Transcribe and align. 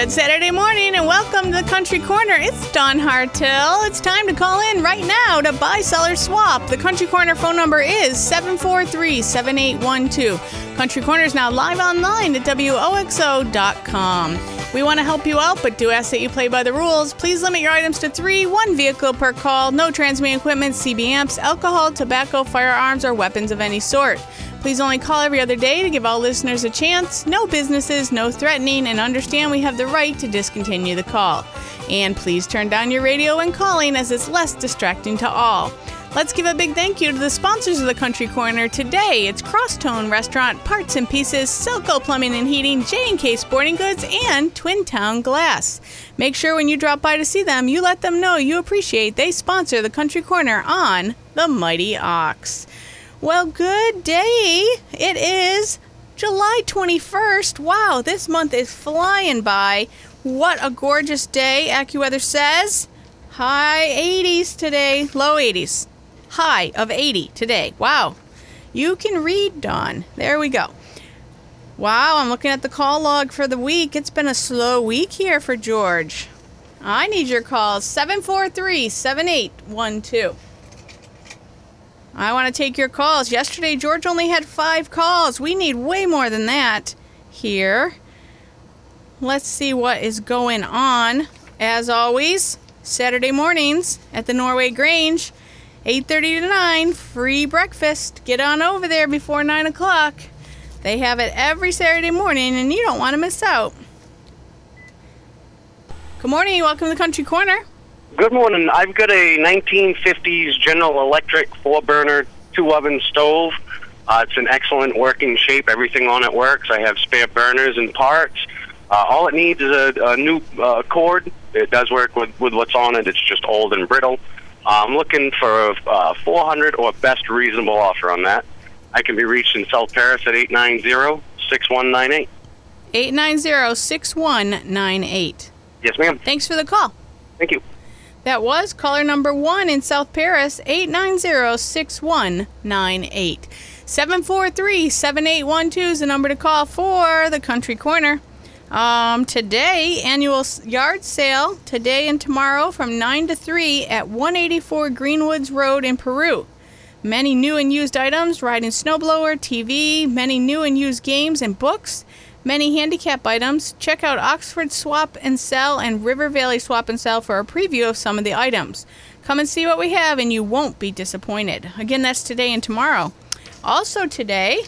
Good 0.00 0.10
Saturday 0.10 0.50
morning 0.50 0.94
and 0.94 1.06
welcome 1.06 1.52
to 1.52 1.62
the 1.62 1.68
Country 1.68 1.98
Corner. 1.98 2.32
It's 2.38 2.72
Dawn 2.72 2.98
Hartill. 2.98 3.84
It's 3.84 4.00
time 4.00 4.26
to 4.28 4.32
call 4.32 4.58
in 4.70 4.82
right 4.82 5.04
now 5.04 5.42
to 5.42 5.52
buy, 5.52 5.82
sell, 5.82 6.06
or 6.06 6.16
swap. 6.16 6.66
The 6.68 6.78
Country 6.78 7.06
Corner 7.06 7.34
phone 7.34 7.54
number 7.54 7.82
is 7.82 8.18
743 8.18 9.20
7812. 9.20 10.76
Country 10.78 11.02
Corner 11.02 11.24
is 11.24 11.34
now 11.34 11.50
live 11.50 11.80
online 11.80 12.34
at 12.34 12.46
WOXO.com. 12.46 14.38
We 14.72 14.82
want 14.82 15.00
to 15.00 15.04
help 15.04 15.26
you 15.26 15.38
out, 15.38 15.62
but 15.62 15.76
do 15.76 15.90
ask 15.90 16.12
that 16.12 16.20
you 16.20 16.30
play 16.30 16.48
by 16.48 16.62
the 16.62 16.72
rules. 16.72 17.12
Please 17.12 17.42
limit 17.42 17.60
your 17.60 17.72
items 17.72 17.98
to 17.98 18.08
three, 18.08 18.46
one 18.46 18.74
vehicle 18.76 19.12
per 19.12 19.34
call, 19.34 19.70
no 19.70 19.90
transmitting 19.90 20.38
equipment, 20.38 20.76
CB 20.76 21.08
amps, 21.08 21.36
alcohol, 21.36 21.92
tobacco, 21.92 22.42
firearms, 22.42 23.04
or 23.04 23.12
weapons 23.12 23.50
of 23.50 23.60
any 23.60 23.80
sort. 23.80 24.18
Please 24.60 24.78
only 24.78 24.98
call 24.98 25.22
every 25.22 25.40
other 25.40 25.56
day 25.56 25.82
to 25.82 25.88
give 25.88 26.04
all 26.04 26.18
listeners 26.18 26.64
a 26.64 26.70
chance. 26.70 27.26
No 27.26 27.46
businesses, 27.46 28.12
no 28.12 28.30
threatening, 28.30 28.86
and 28.88 29.00
understand 29.00 29.50
we 29.50 29.60
have 29.60 29.78
the 29.78 29.86
right 29.86 30.18
to 30.18 30.28
discontinue 30.28 30.94
the 30.94 31.02
call. 31.02 31.46
And 31.88 32.14
please 32.14 32.46
turn 32.46 32.68
down 32.68 32.90
your 32.90 33.02
radio 33.02 33.38
when 33.38 33.52
calling 33.52 33.96
as 33.96 34.10
it's 34.10 34.28
less 34.28 34.54
distracting 34.54 35.16
to 35.18 35.28
all. 35.28 35.72
Let's 36.14 36.32
give 36.32 36.44
a 36.44 36.54
big 36.54 36.74
thank 36.74 37.00
you 37.00 37.12
to 37.12 37.18
the 37.18 37.30
sponsors 37.30 37.80
of 37.80 37.86
the 37.86 37.94
Country 37.94 38.26
Corner 38.26 38.66
today. 38.68 39.28
It's 39.28 39.40
Crosstone 39.40 40.10
Restaurant, 40.10 40.62
Parts 40.64 40.96
and 40.96 41.08
Pieces, 41.08 41.48
Selco 41.48 42.02
Plumbing 42.02 42.34
and 42.34 42.48
Heating, 42.48 42.84
J&K 42.84 43.36
Sporting 43.36 43.76
Goods, 43.76 44.04
and 44.26 44.52
Twin 44.54 44.84
Town 44.84 45.22
Glass. 45.22 45.80
Make 46.18 46.34
sure 46.34 46.56
when 46.56 46.68
you 46.68 46.76
drop 46.76 47.00
by 47.00 47.16
to 47.16 47.24
see 47.24 47.44
them, 47.44 47.68
you 47.68 47.80
let 47.80 48.00
them 48.00 48.20
know 48.20 48.36
you 48.36 48.58
appreciate 48.58 49.16
they 49.16 49.30
sponsor 49.30 49.80
the 49.80 49.88
Country 49.88 50.20
Corner 50.20 50.64
on 50.66 51.14
the 51.34 51.46
Mighty 51.46 51.96
Ox. 51.96 52.66
Well, 53.22 53.44
good 53.44 54.02
day. 54.02 54.64
It 54.92 55.14
is 55.18 55.78
July 56.16 56.62
21st. 56.64 57.58
Wow, 57.58 58.00
this 58.02 58.30
month 58.30 58.54
is 58.54 58.74
flying 58.74 59.42
by. 59.42 59.88
What 60.22 60.58
a 60.62 60.70
gorgeous 60.70 61.26
day, 61.26 61.68
AccuWeather 61.70 62.22
says. 62.22 62.88
High 63.32 63.88
80s 63.90 64.56
today, 64.56 65.06
low 65.12 65.36
80s. 65.36 65.86
High 66.30 66.72
of 66.74 66.90
80 66.90 67.30
today. 67.34 67.74
Wow. 67.78 68.16
You 68.72 68.96
can 68.96 69.22
read, 69.22 69.60
Dawn. 69.60 70.06
There 70.16 70.38
we 70.38 70.48
go. 70.48 70.68
Wow, 71.76 72.16
I'm 72.16 72.30
looking 72.30 72.50
at 72.50 72.62
the 72.62 72.70
call 72.70 73.02
log 73.02 73.32
for 73.32 73.46
the 73.46 73.58
week. 73.58 73.94
It's 73.94 74.08
been 74.08 74.28
a 74.28 74.34
slow 74.34 74.80
week 74.80 75.12
here 75.12 75.40
for 75.40 75.56
George. 75.56 76.26
I 76.80 77.06
need 77.08 77.28
your 77.28 77.42
calls 77.42 77.84
743 77.84 78.88
7812. 78.88 80.49
I 82.14 82.32
want 82.32 82.52
to 82.52 82.62
take 82.62 82.76
your 82.76 82.88
calls. 82.88 83.30
Yesterday, 83.30 83.76
George 83.76 84.06
only 84.06 84.28
had 84.28 84.44
five 84.44 84.90
calls. 84.90 85.40
We 85.40 85.54
need 85.54 85.76
way 85.76 86.06
more 86.06 86.28
than 86.28 86.46
that 86.46 86.94
here. 87.30 87.94
Let's 89.20 89.46
see 89.46 89.72
what 89.72 90.02
is 90.02 90.20
going 90.20 90.64
on. 90.64 91.28
As 91.58 91.88
always, 91.88 92.58
Saturday 92.82 93.32
mornings 93.32 93.98
at 94.12 94.26
the 94.26 94.34
Norway 94.34 94.70
Grange, 94.70 95.32
8:30 95.84 96.40
to 96.40 96.48
9, 96.48 96.92
free 96.94 97.46
breakfast. 97.46 98.22
Get 98.24 98.40
on 98.40 98.62
over 98.62 98.88
there 98.88 99.06
before 99.06 99.44
9 99.44 99.66
o'clock. 99.66 100.14
They 100.82 100.98
have 100.98 101.18
it 101.20 101.32
every 101.36 101.72
Saturday 101.72 102.10
morning, 102.10 102.56
and 102.56 102.72
you 102.72 102.82
don't 102.82 102.98
want 102.98 103.14
to 103.14 103.18
miss 103.18 103.42
out. 103.42 103.74
Good 106.20 106.30
morning. 106.30 106.62
Welcome 106.62 106.88
to 106.88 106.94
the 106.94 106.98
Country 106.98 107.24
Corner. 107.24 107.64
Good 108.16 108.32
morning. 108.32 108.68
I've 108.72 108.92
got 108.94 109.10
a 109.10 109.38
1950s 109.38 110.58
General 110.58 111.00
Electric 111.00 111.54
four 111.56 111.80
burner 111.80 112.26
two 112.52 112.72
oven 112.72 113.00
stove. 113.08 113.52
Uh, 114.08 114.24
it's 114.26 114.36
in 114.36 114.48
excellent 114.48 114.96
working 114.96 115.36
shape. 115.36 115.68
Everything 115.68 116.08
on 116.08 116.24
it 116.24 116.32
works. 116.32 116.70
I 116.70 116.80
have 116.80 116.98
spare 116.98 117.28
burners 117.28 117.78
and 117.78 117.94
parts. 117.94 118.34
Uh, 118.90 119.04
all 119.08 119.28
it 119.28 119.34
needs 119.34 119.60
is 119.60 119.70
a, 119.70 119.92
a 120.02 120.16
new 120.16 120.40
uh, 120.60 120.82
cord. 120.82 121.30
It 121.54 121.70
does 121.70 121.92
work 121.92 122.16
with, 122.16 122.30
with 122.40 122.52
what's 122.52 122.74
on 122.74 122.96
it. 122.96 123.06
It's 123.06 123.22
just 123.22 123.44
old 123.44 123.72
and 123.72 123.88
brittle. 123.88 124.18
Uh, 124.66 124.84
I'm 124.86 124.96
looking 124.96 125.30
for 125.38 125.68
a 125.68 125.74
uh, 125.88 126.14
400 126.24 126.74
or 126.74 126.92
best 126.94 127.30
reasonable 127.30 127.78
offer 127.78 128.10
on 128.10 128.24
that. 128.24 128.44
I 128.92 129.02
can 129.02 129.14
be 129.14 129.22
reached 129.24 129.54
in 129.54 129.66
South 129.66 129.92
Paris 129.92 130.22
at 130.26 130.34
890-6198. 130.34 132.26
890-6198. 132.92 135.50
Yes, 135.84 135.96
ma'am. 135.96 136.18
Thanks 136.18 136.48
for 136.48 136.56
the 136.56 136.64
call. 136.64 136.92
Thank 137.38 137.52
you. 137.52 137.62
That 138.24 138.42
was 138.42 138.74
caller 138.74 139.02
number 139.02 139.32
one 139.32 139.70
in 139.70 139.80
South 139.80 140.12
Paris, 140.12 140.60
890-6198. 140.66 143.38
743-7812 143.86 145.76
is 145.78 146.00
the 146.00 146.06
number 146.06 146.28
to 146.28 146.36
call 146.36 146.66
for 146.66 147.30
the 147.30 147.40
Country 147.40 147.76
Corner. 147.76 148.20
Um, 148.70 149.24
today, 149.24 150.02
annual 150.04 150.44
yard 150.64 151.02
sale, 151.02 151.56
today 151.64 152.08
and 152.08 152.20
tomorrow 152.20 152.70
from 152.70 152.98
9 152.98 153.28
to 153.28 153.34
3 153.34 153.86
at 153.86 154.08
184 154.08 154.90
Greenwoods 154.90 155.50
Road 155.50 155.86
in 155.86 155.96
Peru. 155.96 156.46
Many 157.02 157.34
new 157.34 157.56
and 157.56 157.72
used 157.72 157.96
items, 157.96 158.42
riding 158.42 158.68
snowblower, 158.68 159.40
TV, 159.40 160.06
many 160.06 160.38
new 160.38 160.62
and 160.62 160.78
used 160.78 161.02
games 161.02 161.40
and 161.40 161.58
books, 161.58 162.04
many 162.50 162.76
handicap 162.76 163.24
items. 163.28 163.76
Check 163.78 164.02
out 164.02 164.18
Oxford 164.18 164.72
Swap 164.72 165.16
and 165.22 165.38
Sell 165.38 165.78
and 165.78 166.04
River 166.04 166.28
Valley 166.28 166.58
Swap 166.58 166.88
and 166.88 166.98
Sell 166.98 167.20
for 167.20 167.38
a 167.38 167.44
preview 167.44 167.88
of 167.88 167.96
some 167.96 168.18
of 168.18 168.24
the 168.24 168.34
items. 168.34 168.86
Come 169.22 169.38
and 169.38 169.48
see 169.48 169.66
what 169.66 169.78
we 169.78 169.90
have 169.92 170.18
and 170.18 170.32
you 170.32 170.42
won't 170.42 170.80
be 170.80 170.90
disappointed. 170.90 171.70
Again, 171.78 172.02
that's 172.02 172.24
today 172.24 172.52
and 172.52 172.60
tomorrow. 172.60 173.12
Also 173.62 174.08
today, 174.08 174.64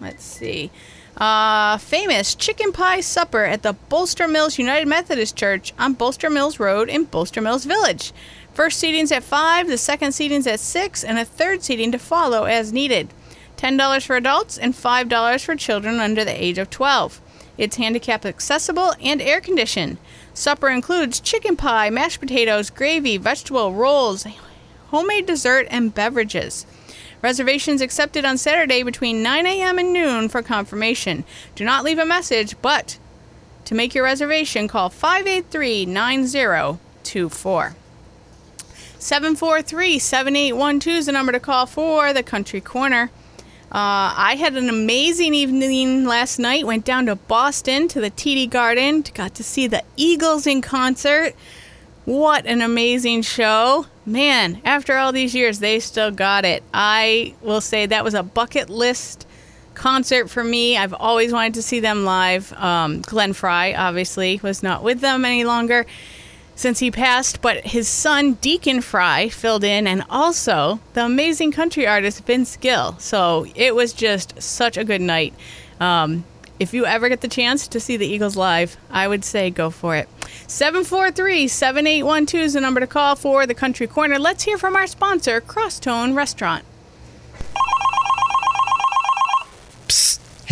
let's 0.00 0.22
see. 0.22 0.70
Uh, 1.16 1.76
famous 1.78 2.36
chicken 2.36 2.70
pie 2.70 3.00
supper 3.00 3.42
at 3.42 3.64
the 3.64 3.72
Bolster 3.72 4.28
Mills 4.28 4.56
United 4.56 4.86
Methodist 4.86 5.34
Church 5.34 5.74
on 5.80 5.94
Bolster 5.94 6.30
Mills 6.30 6.60
Road 6.60 6.88
in 6.88 7.02
Bolster 7.02 7.40
Mills 7.40 7.64
Village. 7.64 8.12
First 8.54 8.78
seating's 8.78 9.10
at 9.10 9.24
5, 9.24 9.66
the 9.66 9.76
second 9.76 10.12
seating's 10.12 10.46
at 10.46 10.60
6, 10.60 11.02
and 11.02 11.18
a 11.18 11.24
third 11.24 11.64
seating 11.64 11.90
to 11.90 11.98
follow 11.98 12.44
as 12.44 12.72
needed. 12.72 13.08
$10 13.62 14.04
for 14.04 14.16
adults 14.16 14.58
and 14.58 14.74
$5 14.74 15.44
for 15.44 15.54
children 15.54 16.00
under 16.00 16.24
the 16.24 16.42
age 16.44 16.58
of 16.58 16.68
12. 16.68 17.20
It's 17.56 17.76
handicap 17.76 18.26
accessible 18.26 18.94
and 19.00 19.22
air 19.22 19.40
conditioned. 19.40 19.98
Supper 20.34 20.68
includes 20.68 21.20
chicken 21.20 21.56
pie, 21.56 21.88
mashed 21.88 22.18
potatoes, 22.18 22.70
gravy, 22.70 23.18
vegetable 23.18 23.72
rolls, 23.72 24.26
homemade 24.88 25.26
dessert, 25.26 25.68
and 25.70 25.94
beverages. 25.94 26.66
Reservations 27.22 27.80
accepted 27.80 28.24
on 28.24 28.36
Saturday 28.36 28.82
between 28.82 29.22
9 29.22 29.46
a.m. 29.46 29.78
and 29.78 29.92
noon 29.92 30.28
for 30.28 30.42
confirmation. 30.42 31.22
Do 31.54 31.64
not 31.64 31.84
leave 31.84 32.00
a 32.00 32.04
message, 32.04 32.56
but 32.62 32.98
to 33.66 33.76
make 33.76 33.94
your 33.94 34.02
reservation, 34.02 34.66
call 34.66 34.88
583 34.88 35.86
9024. 35.86 37.76
743 38.98 39.98
7812 40.00 40.98
is 40.98 41.06
the 41.06 41.12
number 41.12 41.30
to 41.30 41.38
call 41.38 41.66
for 41.66 42.12
the 42.12 42.24
Country 42.24 42.60
Corner. 42.60 43.12
Uh, 43.72 44.12
I 44.14 44.36
had 44.38 44.54
an 44.54 44.68
amazing 44.68 45.32
evening 45.32 46.04
last 46.04 46.38
night. 46.38 46.66
Went 46.66 46.84
down 46.84 47.06
to 47.06 47.16
Boston 47.16 47.88
to 47.88 48.02
the 48.02 48.10
TD 48.10 48.50
Garden. 48.50 49.02
Got 49.14 49.34
to 49.36 49.42
see 49.42 49.66
the 49.66 49.82
Eagles 49.96 50.46
in 50.46 50.60
concert. 50.60 51.34
What 52.04 52.44
an 52.44 52.60
amazing 52.60 53.22
show. 53.22 53.86
Man, 54.04 54.60
after 54.66 54.98
all 54.98 55.10
these 55.10 55.34
years, 55.34 55.60
they 55.60 55.80
still 55.80 56.10
got 56.10 56.44
it. 56.44 56.62
I 56.74 57.34
will 57.40 57.62
say 57.62 57.86
that 57.86 58.04
was 58.04 58.12
a 58.12 58.22
bucket 58.22 58.68
list 58.68 59.26
concert 59.72 60.28
for 60.28 60.44
me. 60.44 60.76
I've 60.76 60.92
always 60.92 61.32
wanted 61.32 61.54
to 61.54 61.62
see 61.62 61.80
them 61.80 62.04
live. 62.04 62.52
Um, 62.52 63.00
Glenn 63.00 63.32
Frey, 63.32 63.74
obviously, 63.74 64.38
was 64.42 64.62
not 64.62 64.82
with 64.82 65.00
them 65.00 65.24
any 65.24 65.44
longer 65.44 65.86
since 66.54 66.78
he 66.80 66.90
passed, 66.90 67.40
but 67.40 67.64
his 67.64 67.88
son, 67.88 68.34
Deacon 68.34 68.80
Frey, 68.80 69.28
filled 69.28 69.64
in, 69.64 69.86
and 69.86 70.04
also 70.10 70.80
the 70.94 71.04
amazing 71.04 71.52
country 71.52 71.86
artist, 71.86 72.24
Vince 72.24 72.56
Gill. 72.56 72.96
So 72.98 73.46
it 73.54 73.74
was 73.74 73.92
just 73.92 74.40
such 74.40 74.76
a 74.76 74.84
good 74.84 75.00
night. 75.00 75.34
Um, 75.80 76.24
If 76.60 76.72
you 76.72 76.86
ever 76.86 77.08
get 77.08 77.22
the 77.22 77.28
chance 77.28 77.66
to 77.66 77.80
see 77.80 77.96
the 77.96 78.06
Eagles 78.06 78.36
live, 78.36 78.76
I 78.88 79.08
would 79.08 79.24
say 79.24 79.50
go 79.50 79.70
for 79.70 79.96
it. 79.96 80.08
743 80.46 81.48
7812 81.48 82.44
is 82.44 82.52
the 82.52 82.60
number 82.60 82.78
to 82.78 82.86
call 82.86 83.16
for 83.16 83.46
the 83.46 83.54
Country 83.54 83.88
Corner. 83.88 84.16
Let's 84.18 84.44
hear 84.44 84.58
from 84.58 84.76
our 84.76 84.86
sponsor, 84.86 85.40
Crosstone 85.40 86.14
Restaurant. 86.14 86.64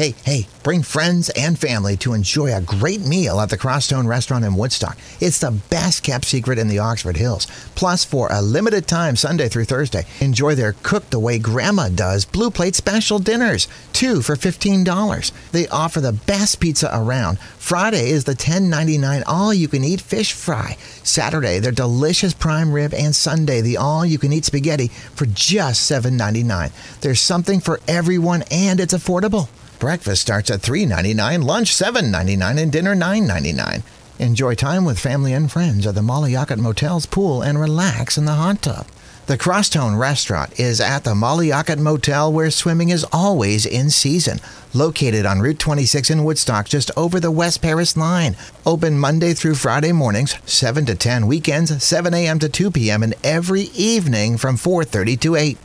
Hey, 0.01 0.15
hey, 0.25 0.47
bring 0.63 0.83
friends 0.83 1.29
and 1.37 1.59
family 1.59 1.95
to 1.99 2.15
enjoy 2.15 2.57
a 2.57 2.63
great 2.63 3.05
meal 3.05 3.39
at 3.39 3.51
the 3.51 3.59
Crosstone 3.59 4.07
Restaurant 4.07 4.47
in 4.47 4.55
Woodstock. 4.55 4.97
It's 5.21 5.41
the 5.41 5.51
best 5.69 6.03
kept 6.03 6.25
secret 6.25 6.59
in 6.59 6.69
the 6.69 6.79
Oxford 6.79 7.19
Hills. 7.19 7.47
Plus, 7.75 8.03
for 8.03 8.33
a 8.33 8.41
limited 8.41 8.87
time, 8.87 9.15
Sunday 9.15 9.51
through 9.51 9.67
Thursday, 9.67 10.07
enjoy 10.21 10.55
their 10.55 10.73
cook 10.73 11.11
the 11.11 11.19
way 11.19 11.39
Grandma 11.39 11.91
does 11.91 12.25
Blue 12.25 12.51
Plate 12.51 12.75
special 12.75 13.19
dinners, 13.19 13.69
two 13.93 14.23
for 14.23 14.37
$15. 14.37 15.33
They 15.53 15.69
offer 15.69 16.01
the 16.01 16.13
best 16.13 16.61
pizza 16.61 16.89
around. 16.91 17.39
Friday 17.59 18.09
is 18.09 18.25
the 18.25 18.33
$10.99 18.33 19.23
all 19.27 19.53
you 19.53 19.69
can 19.69 19.85
eat 19.85 20.01
fish 20.01 20.33
fry. 20.33 20.79
Saturday, 21.03 21.59
their 21.59 21.73
delicious 21.73 22.33
prime 22.33 22.73
rib, 22.73 22.95
and 22.95 23.15
Sunday, 23.15 23.61
the 23.61 23.77
all 23.77 24.07
you 24.07 24.19
can 24.19 24.33
eat 24.33 24.47
spaghetti 24.47 24.89
for 24.89 25.27
just 25.27 25.93
$7.99. 25.93 26.73
There's 27.03 27.21
something 27.21 27.61
for 27.61 27.81
everyone, 27.87 28.45
and 28.51 28.81
it's 28.81 28.95
affordable. 28.95 29.51
Breakfast 29.81 30.21
starts 30.21 30.51
at 30.51 30.61
$3.99, 30.61 31.43
lunch 31.43 31.75
$7.99, 31.75 32.61
and 32.63 32.71
dinner 32.71 32.95
$9.99. 32.95 33.83
Enjoy 34.19 34.55
time 34.55 34.85
with 34.85 34.99
family 34.99 35.33
and 35.33 35.51
friends 35.51 35.87
at 35.87 35.95
the 35.95 36.03
Mollyockett 36.03 36.59
Motel's 36.59 37.07
pool 37.07 37.41
and 37.41 37.59
relax 37.59 38.19
in 38.19 38.27
the 38.27 38.35
hot 38.35 38.61
tub. 38.61 38.87
The 39.25 39.39
Crosstone 39.39 39.97
Restaurant 39.97 40.61
is 40.61 40.83
at 40.83 41.05
the 41.05 41.15
Mollyockett 41.15 41.79
Motel 41.79 42.31
where 42.31 42.51
swimming 42.51 42.91
is 42.91 43.07
always 43.11 43.65
in 43.65 43.89
season. 43.89 44.41
Located 44.75 45.25
on 45.25 45.41
Route 45.41 45.59
26 45.59 46.11
in 46.11 46.25
Woodstock, 46.25 46.69
just 46.69 46.91
over 46.95 47.19
the 47.19 47.31
West 47.31 47.63
Paris 47.63 47.97
line. 47.97 48.37
Open 48.67 48.99
Monday 48.99 49.33
through 49.33 49.55
Friday 49.55 49.93
mornings, 49.93 50.37
7 50.45 50.85
to 50.85 50.95
10, 50.95 51.27
weekends, 51.27 51.83
7 51.83 52.13
a.m. 52.13 52.39
to 52.39 52.51
2 52.51 52.71
p.m., 52.71 53.03
and 53.03 53.15
every 53.25 53.63
evening 53.75 54.37
from 54.37 54.57
4.30 54.57 55.19
to 55.21 55.37
8. 55.37 55.59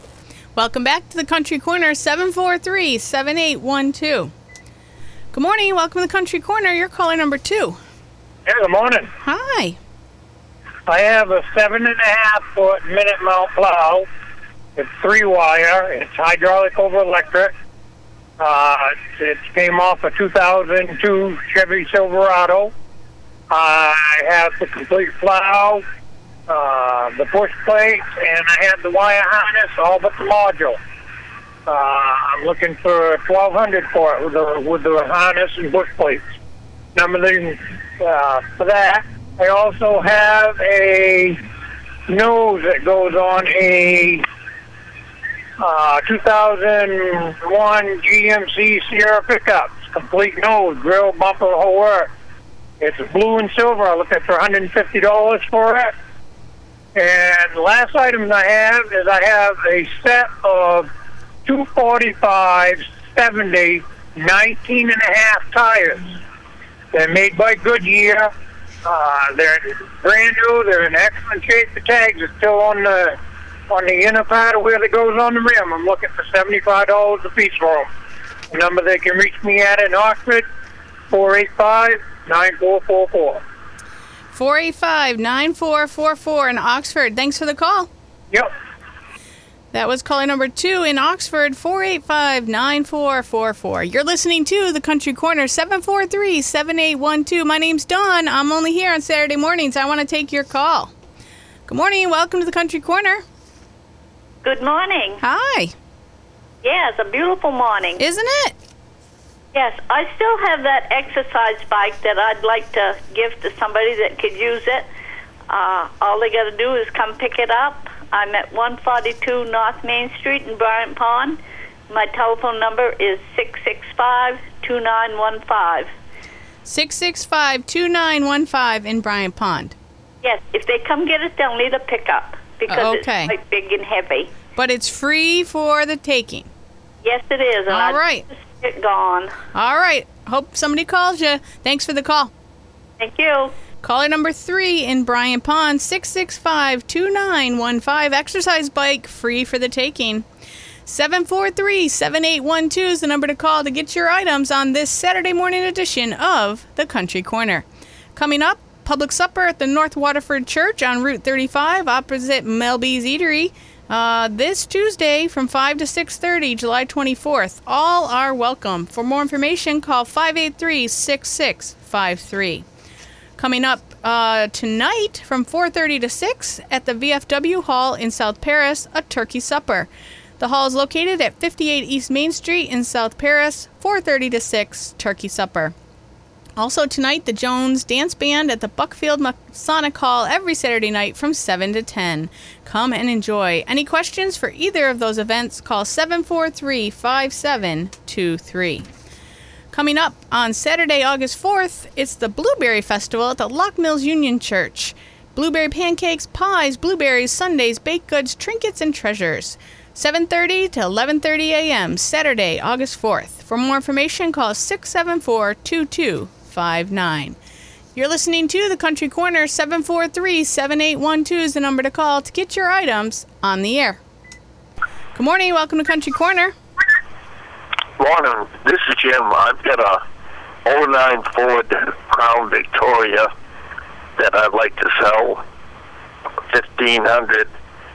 Welcome 0.55 0.85
back 0.85 1.09
to 1.09 1.17
the 1.17 1.25
Country 1.25 1.59
Corner, 1.59 1.93
743 1.93 2.97
7812. 2.97 4.31
Good 5.33 5.41
morning. 5.41 5.75
Welcome 5.75 5.99
to 5.99 6.07
the 6.07 6.11
Country 6.11 6.39
Corner. 6.39 6.69
You're 6.69 6.87
caller 6.87 7.17
number 7.17 7.37
two. 7.37 7.75
Hey, 8.47 8.53
good 8.61 8.71
morning. 8.71 9.05
Hi. 9.05 9.77
I 10.87 10.99
have 10.99 11.31
a 11.31 11.43
seven 11.53 11.85
and 11.85 11.99
a 11.99 12.03
half 12.05 12.41
foot 12.53 12.85
minute 12.85 13.21
mount 13.21 13.51
plow. 13.51 14.05
It's 14.77 14.89
three 15.01 15.25
wire. 15.25 15.91
It's 15.91 16.11
hydraulic 16.11 16.79
over 16.79 16.99
electric. 16.99 17.53
Uh, 18.39 18.77
it 19.19 19.37
came 19.53 19.81
off 19.81 20.05
a 20.05 20.11
2002 20.11 21.37
Chevy 21.53 21.85
Silverado. 21.91 22.71
I 23.49 24.23
have 24.29 24.53
the 24.57 24.67
complete 24.67 25.09
plow, 25.19 25.83
uh, 26.47 27.09
the 27.17 27.25
push 27.25 27.51
plate, 27.65 28.01
and 28.19 28.45
I 28.47 28.65
have 28.65 28.83
the 28.83 28.91
wire 28.91 29.23
harness, 29.25 29.71
all 29.77 29.99
but 29.99 30.13
the 30.17 30.25
module. 30.25 30.79
Uh, 31.67 31.71
I'm 31.71 32.45
looking 32.45 32.75
for 32.75 33.17
1200 33.27 33.85
for 33.87 34.17
it 34.17 34.23
with 34.23 34.33
the, 34.33 34.69
with 34.69 34.83
the 34.83 35.03
harness 35.07 35.51
and 35.57 35.71
push 35.71 35.89
plates. 35.95 36.23
Number 36.95 37.17
uh, 37.19 38.41
for 38.57 38.65
that, 38.65 39.05
I 39.39 39.47
also 39.47 39.99
have 40.01 40.59
a 40.61 41.37
nose 42.07 42.63
that 42.63 42.85
goes 42.85 43.15
on 43.15 43.47
a 43.47 44.23
uh, 45.57 46.01
2001 46.07 48.01
GMC 48.01 48.81
Sierra 48.89 49.23
pickup. 49.23 49.71
Complete 49.91 50.37
nose, 50.37 50.77
grill, 50.79 51.13
bumper, 51.13 51.45
whole 51.45 51.79
work. 51.79 52.11
It's 52.81 52.97
blue 53.11 53.39
and 53.39 53.49
silver. 53.51 53.83
I 53.83 53.95
looked 53.95 54.11
at 54.11 54.23
for 54.23 54.35
$150 54.35 55.49
for 55.49 55.77
it. 55.77 55.95
And 56.95 57.53
the 57.53 57.61
last 57.61 57.93
item 57.93 58.31
I 58.31 58.45
have 58.45 58.85
is 58.93 59.05
I 59.05 59.21
have 59.25 59.57
a 59.69 59.85
set 60.01 60.27
of 60.45 60.89
245 61.45 62.81
70 63.17 63.83
19 64.15 64.89
and 64.89 65.01
a 65.01 65.13
half 65.17 65.51
tires. 65.51 65.99
They're 66.93 67.09
made 67.09 67.37
by 67.37 67.55
Goodyear. 67.55 68.31
Uh, 68.85 69.35
they're 69.35 69.59
brand 70.01 70.37
new. 70.47 70.63
They're 70.63 70.85
in 70.85 70.95
excellent 70.95 71.43
shape. 71.43 71.67
The 71.73 71.81
tags 71.81 72.21
are 72.21 72.31
still 72.37 72.61
on 72.61 72.83
the 72.83 73.19
on 73.69 73.85
the 73.85 74.05
inner 74.05 74.23
part 74.23 74.55
of 74.55 74.61
where 74.61 74.81
it 74.81 74.91
goes 74.91 75.19
on 75.19 75.33
the 75.33 75.41
rim. 75.41 75.73
I'm 75.73 75.83
looking 75.83 76.09
for 76.09 76.23
$75 76.23 77.25
a 77.25 77.29
piece 77.31 77.53
for 77.59 77.75
them. 77.75 77.91
The 78.53 78.57
number 78.59 78.83
they 78.83 78.99
can 78.99 79.17
reach 79.17 79.33
me 79.43 79.59
at 79.59 79.81
in 79.81 79.93
Oxford, 79.95 80.45
485 81.09 81.99
9444. 82.29 83.54
485 84.35 85.17
9444 85.17 86.49
in 86.49 86.57
Oxford. 86.57 87.15
Thanks 87.15 87.39
for 87.39 87.45
the 87.45 87.55
call. 87.55 87.89
Yep. 88.33 88.51
That 89.71 89.87
was 89.87 90.01
caller 90.01 90.25
number 90.25 90.49
two 90.49 90.83
in 90.83 90.97
Oxford, 90.97 91.55
485 91.55 92.47
9444. 92.49 93.83
You're 93.85 94.03
listening 94.03 94.43
to 94.45 94.73
the 94.73 94.81
Country 94.81 95.13
Corner, 95.13 95.47
743 95.47 96.41
7812. 96.41 97.47
My 97.47 97.57
name's 97.57 97.85
Dawn. 97.85 98.27
I'm 98.27 98.51
only 98.51 98.73
here 98.73 98.93
on 98.93 99.01
Saturday 99.01 99.37
mornings. 99.37 99.77
I 99.77 99.85
want 99.85 100.01
to 100.01 100.05
take 100.05 100.33
your 100.33 100.43
call. 100.43 100.91
Good 101.67 101.77
morning. 101.77 102.09
Welcome 102.09 102.41
to 102.41 102.45
the 102.45 102.51
Country 102.51 102.81
Corner. 102.81 103.23
Good 104.43 104.61
morning. 104.61 105.17
Hi. 105.21 105.69
Yes, 106.61 106.93
a 106.99 107.05
beautiful 107.05 107.51
morning. 107.51 108.01
Isn't 108.01 108.27
it? 108.27 108.53
Yes, 109.55 109.79
I 109.89 110.05
still 110.15 110.37
have 110.49 110.63
that 110.63 110.87
exercise 110.91 111.55
bike 111.69 111.99
that 112.01 112.19
I'd 112.19 112.43
like 112.43 112.69
to 112.73 112.97
give 113.13 113.39
to 113.41 113.55
somebody 113.57 113.95
that 113.95 114.19
could 114.19 114.33
use 114.33 114.63
it. 114.67 114.83
Uh, 115.49 115.87
all 116.01 116.19
they 116.19 116.29
got 116.29 116.49
to 116.49 116.57
do 116.57 116.75
is 116.75 116.89
come 116.89 117.17
pick 117.17 117.39
it 117.39 117.49
up. 117.49 117.87
I'm 118.11 118.35
at 118.35 118.51
142 118.51 119.45
North 119.51 119.81
Main 119.85 120.11
Street 120.19 120.41
in 120.41 120.57
Bryant 120.57 120.97
Pond. 120.97 121.37
My 121.89 122.05
telephone 122.07 122.59
number 122.59 122.89
is 122.99 123.17
665 123.37 124.39
2915. 124.63 125.89
665 126.65 127.65
2915 127.65 128.85
in 128.91 128.99
Bryant 128.99 129.35
Pond. 129.37 129.73
Yes, 130.21 130.41
if 130.53 130.65
they 130.65 130.79
come 130.79 131.05
get 131.07 131.21
it, 131.21 131.37
they'll 131.37 131.55
need 131.55 131.73
a 131.73 131.79
pickup 131.79 132.35
because 132.59 132.97
Okay. 132.97 133.23
it's 133.23 133.27
quite 133.27 133.49
big 133.49 133.71
and 133.71 133.83
heavy. 133.83 134.29
But 134.57 134.69
it's 134.69 134.89
free 134.89 135.43
for 135.43 135.85
the 135.85 135.95
taking. 135.95 136.49
Yes, 137.05 137.23
it 137.29 137.39
is. 137.39 137.67
And 137.67 137.75
All 137.75 137.93
right. 137.93 138.25
It 138.63 138.81
gone. 138.81 139.29
All 139.53 139.77
right. 139.77 140.07
Hope 140.27 140.55
somebody 140.55 140.85
calls 140.85 141.21
you. 141.21 141.39
Thanks 141.63 141.85
for 141.85 141.93
the 141.93 142.03
call. 142.03 142.31
Thank 142.97 143.17
you. 143.19 143.51
Caller 143.81 144.09
number 144.09 144.31
three 144.31 144.83
in 144.83 145.03
Bryant 145.03 145.43
Pond, 145.43 145.79
665 145.79 146.87
2915. 146.87 148.13
Exercise 148.13 148.69
bike 148.69 149.05
free 149.05 149.43
for 149.45 149.59
the 149.59 149.69
taking. 149.69 150.23
743 150.85 151.87
7812 151.87 152.91
is 152.91 153.01
the 153.01 153.07
number 153.07 153.27
to 153.27 153.35
call 153.35 153.63
to 153.63 153.71
get 153.71 153.95
your 153.95 154.09
items 154.09 154.49
on 154.51 154.73
this 154.73 154.89
Saturday 154.89 155.33
morning 155.33 155.63
edition 155.63 156.13
of 156.13 156.65
The 156.75 156.85
Country 156.85 157.21
Corner. 157.21 157.65
Coming 158.15 158.41
up, 158.41 158.59
public 158.85 159.11
supper 159.11 159.41
at 159.41 159.59
the 159.59 159.67
North 159.67 159.95
Waterford 159.95 160.47
Church 160.47 160.81
on 160.81 161.03
Route 161.03 161.23
35 161.23 161.87
opposite 161.87 162.45
Melby's 162.45 163.03
Eatery. 163.03 163.51
Uh, 163.87 164.27
this 164.29 164.65
Tuesday 164.65 165.27
from 165.27 165.47
5 165.47 165.77
to 165.77 165.83
6.30, 165.83 166.57
July 166.57 166.85
24th. 166.85 167.61
All 167.67 168.05
are 168.05 168.33
welcome. 168.33 168.87
For 168.87 169.03
more 169.03 169.21
information, 169.21 169.79
call 169.79 170.05
583-6653. 170.05 172.63
Coming 173.37 173.63
up 173.63 173.81
uh, 174.03 174.47
tonight 174.47 175.21
from 175.25 175.45
4:30 175.45 176.01
to 176.01 176.09
6 176.09 176.61
at 176.71 176.85
the 176.85 176.95
VFW 176.95 177.63
Hall 177.63 177.93
in 177.93 178.09
South 178.09 178.41
Paris, 178.41 178.87
a 178.93 179.03
turkey 179.03 179.39
supper. 179.39 179.87
The 180.39 180.47
hall 180.47 180.65
is 180.67 180.73
located 180.73 181.21
at 181.21 181.39
58 181.39 181.83
East 181.83 182.09
Main 182.09 182.31
Street 182.31 182.69
in 182.69 182.83
South 182.83 183.17
Paris. 183.17 183.67
4:30 183.81 184.31
to 184.31 184.39
6 184.39 184.95
turkey 184.97 185.27
supper. 185.27 185.75
Also 186.57 186.85
tonight, 186.85 187.25
the 187.25 187.33
Jones 187.33 187.83
Dance 187.83 188.13
Band 188.13 188.49
at 188.49 188.61
the 188.61 188.69
Buckfield 188.69 189.19
Masonic 189.19 189.97
Hall 189.97 190.23
every 190.23 190.55
Saturday 190.55 190.89
night 190.89 191.17
from 191.17 191.33
7 191.33 191.73
to 191.73 191.83
10. 191.83 192.29
Come 192.63 192.93
and 192.93 193.09
enjoy. 193.09 193.65
Any 193.67 193.83
questions 193.83 194.37
for 194.37 194.51
either 194.51 194.87
of 194.87 194.99
those 194.99 195.17
events? 195.17 195.59
Call 195.59 195.83
743 195.83 196.89
5723. 196.89 198.83
Coming 199.71 199.97
up 199.97 200.15
on 200.31 200.53
Saturday, 200.53 201.03
August 201.03 201.43
4th, 201.43 201.87
it's 201.97 202.15
the 202.15 202.29
Blueberry 202.29 202.79
Festival 202.79 203.31
at 203.31 203.37
the 203.37 203.49
Locke 203.49 203.77
Mills 203.77 204.03
Union 204.03 204.39
Church. 204.39 204.95
Blueberry 205.35 205.67
pancakes, 205.67 206.27
pies, 206.27 206.77
blueberries, 206.77 207.33
sundaes, 207.33 207.79
baked 207.79 208.07
goods, 208.07 208.33
trinkets, 208.33 208.79
and 208.79 208.95
treasures. 208.95 209.57
7:30 209.93 210.71
to 210.71 210.79
11:30 210.79 211.49
a.m. 211.49 211.97
Saturday, 211.97 212.61
August 212.61 213.01
4th. 213.01 213.43
For 213.43 213.57
more 213.57 213.75
information, 213.75 214.31
call 214.31 214.53
674-2259. 216.55 217.35
You're 217.95 218.07
listening 218.07 218.47
to 218.49 218.69
the 218.69 218.77
Country 218.77 219.09
Corner 219.09 219.43
743-7812 219.45 221.31
is 221.31 221.53
the 221.53 221.59
number 221.59 221.83
to 221.83 221.91
call 221.91 222.21
to 222.21 222.31
get 222.31 222.55
your 222.55 222.69
items 222.69 223.25
on 223.43 223.61
the 223.61 223.79
air. 223.79 223.99
Good 225.15 225.23
morning, 225.23 225.53
welcome 225.53 225.77
to 225.77 225.83
Country 225.83 226.11
Corner. 226.11 226.53
Morning. 227.99 228.47
This 228.65 228.79
is 228.89 228.95
Jim. 228.97 229.21
I've 229.23 229.63
got 229.63 229.79
a 229.79 230.01
09 230.65 231.23
Ford 231.33 231.69
Crown 232.09 232.49
Victoria 232.49 233.27
that 234.19 234.35
I'd 234.35 234.53
like 234.53 234.75
to 234.77 234.89
sell. 235.01 235.45
1500 236.51 237.47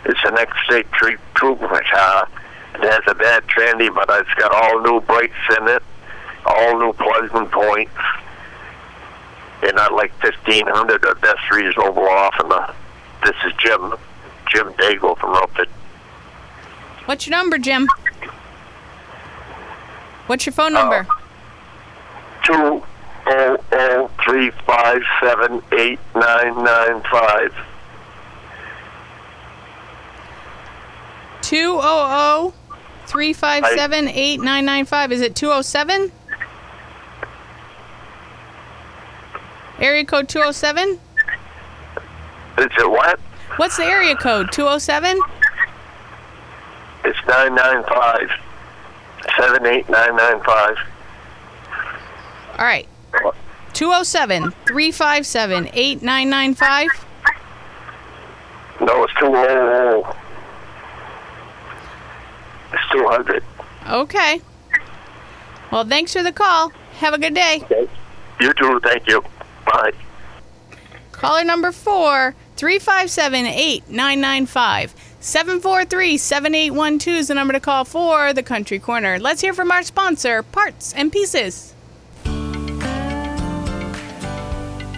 It's 0.07 0.25
an 0.25 0.39
ex-state 0.39 0.91
troop 0.93 1.21
trooper 1.35 1.83
car. 1.93 2.29
It 2.75 2.83
has 2.83 3.03
a 3.07 3.15
bad 3.15 3.47
tranny, 3.47 3.95
but 3.95 4.09
it's 4.09 4.35
got 4.35 4.53
all 4.53 4.81
new 4.81 5.01
brakes 5.03 5.35
in 5.59 5.69
it, 5.69 5.83
all 6.47 6.79
new 6.79 6.93
pleasant 6.95 7.51
points. 7.51 7.93
And 9.63 9.79
I'd 9.79 9.93
like 9.93 10.13
1500 10.23 11.03
the 11.03 11.15
best 11.21 11.51
reasonable 11.51 12.09
offer. 12.09 12.43
And, 12.45 12.53
uh, 12.53 12.73
This 13.25 13.37
is 13.45 13.53
Jim, 13.59 13.95
Jim 14.49 14.73
Daigle 14.75 15.19
from 15.19 15.33
Rupert. 15.33 15.69
What's 17.05 17.27
your 17.27 17.37
number, 17.37 17.59
Jim? 17.59 17.89
What's 20.27 20.47
your 20.47 20.53
phone 20.53 20.77
uh, 20.77 20.81
number? 20.83 21.07
two 22.45 22.53
oh 22.55 22.85
oh 23.73 24.11
three 24.25 24.51
five 24.67 25.03
seven 25.21 25.63
eight 25.73 25.99
nine 26.15 26.65
nine 26.65 27.03
five. 27.11 27.55
200 31.43 32.53
357 33.07 34.09
8995. 34.09 35.13
Is 35.13 35.21
it 35.21 35.35
207? 35.35 36.13
Area 39.81 40.05
code 40.05 40.29
207? 40.29 41.01
Is 42.59 42.67
it 42.79 42.91
what? 42.91 43.19
What's 43.57 43.77
the 43.79 43.85
area 43.85 44.15
code? 44.15 44.53
207? 44.53 45.19
It's 47.05 47.19
nine 47.27 47.55
nine 47.55 47.83
five 47.85 48.29
seven 49.39 49.65
eight 49.67 49.89
nine 49.89 50.15
nine 50.17 50.41
five. 50.43 50.77
All 52.59 52.65
right. 52.67 52.87
207 53.73 54.51
357 54.67 55.71
8995. 55.73 56.89
No, 58.83 59.05
it's 59.05 59.15
two 59.15 59.27
oh 59.27 60.05
oh. 60.05 60.17
It's 62.73 62.83
two 62.93 63.07
hundred. 63.09 63.43
Okay. 63.89 64.41
Well, 65.73 65.85
thanks 65.85 66.13
for 66.13 66.23
the 66.23 66.33
call. 66.33 66.71
Have 66.99 67.15
a 67.15 67.19
good 67.19 67.35
day. 67.35 67.63
You 68.41 68.53
too. 68.55 68.81
Thank 68.81 69.07
you. 69.07 69.23
Bye. 69.71 69.93
Caller 71.13 71.45
number 71.45 71.73
four, 71.73 72.35
357 72.57 73.47
8995. 73.47 74.95
743 75.21 76.17
7812 76.17 77.19
is 77.19 77.29
the 77.29 77.35
number 77.35 77.53
to 77.53 77.61
call 77.61 77.85
for 77.85 78.33
the 78.33 78.43
Country 78.43 78.79
Corner. 78.79 79.19
Let's 79.19 79.43
hear 79.43 79.53
from 79.53 79.71
our 79.71 79.83
sponsor, 79.83 80.43
Parts 80.43 80.95
and 80.95 81.13
Pieces. 81.13 81.75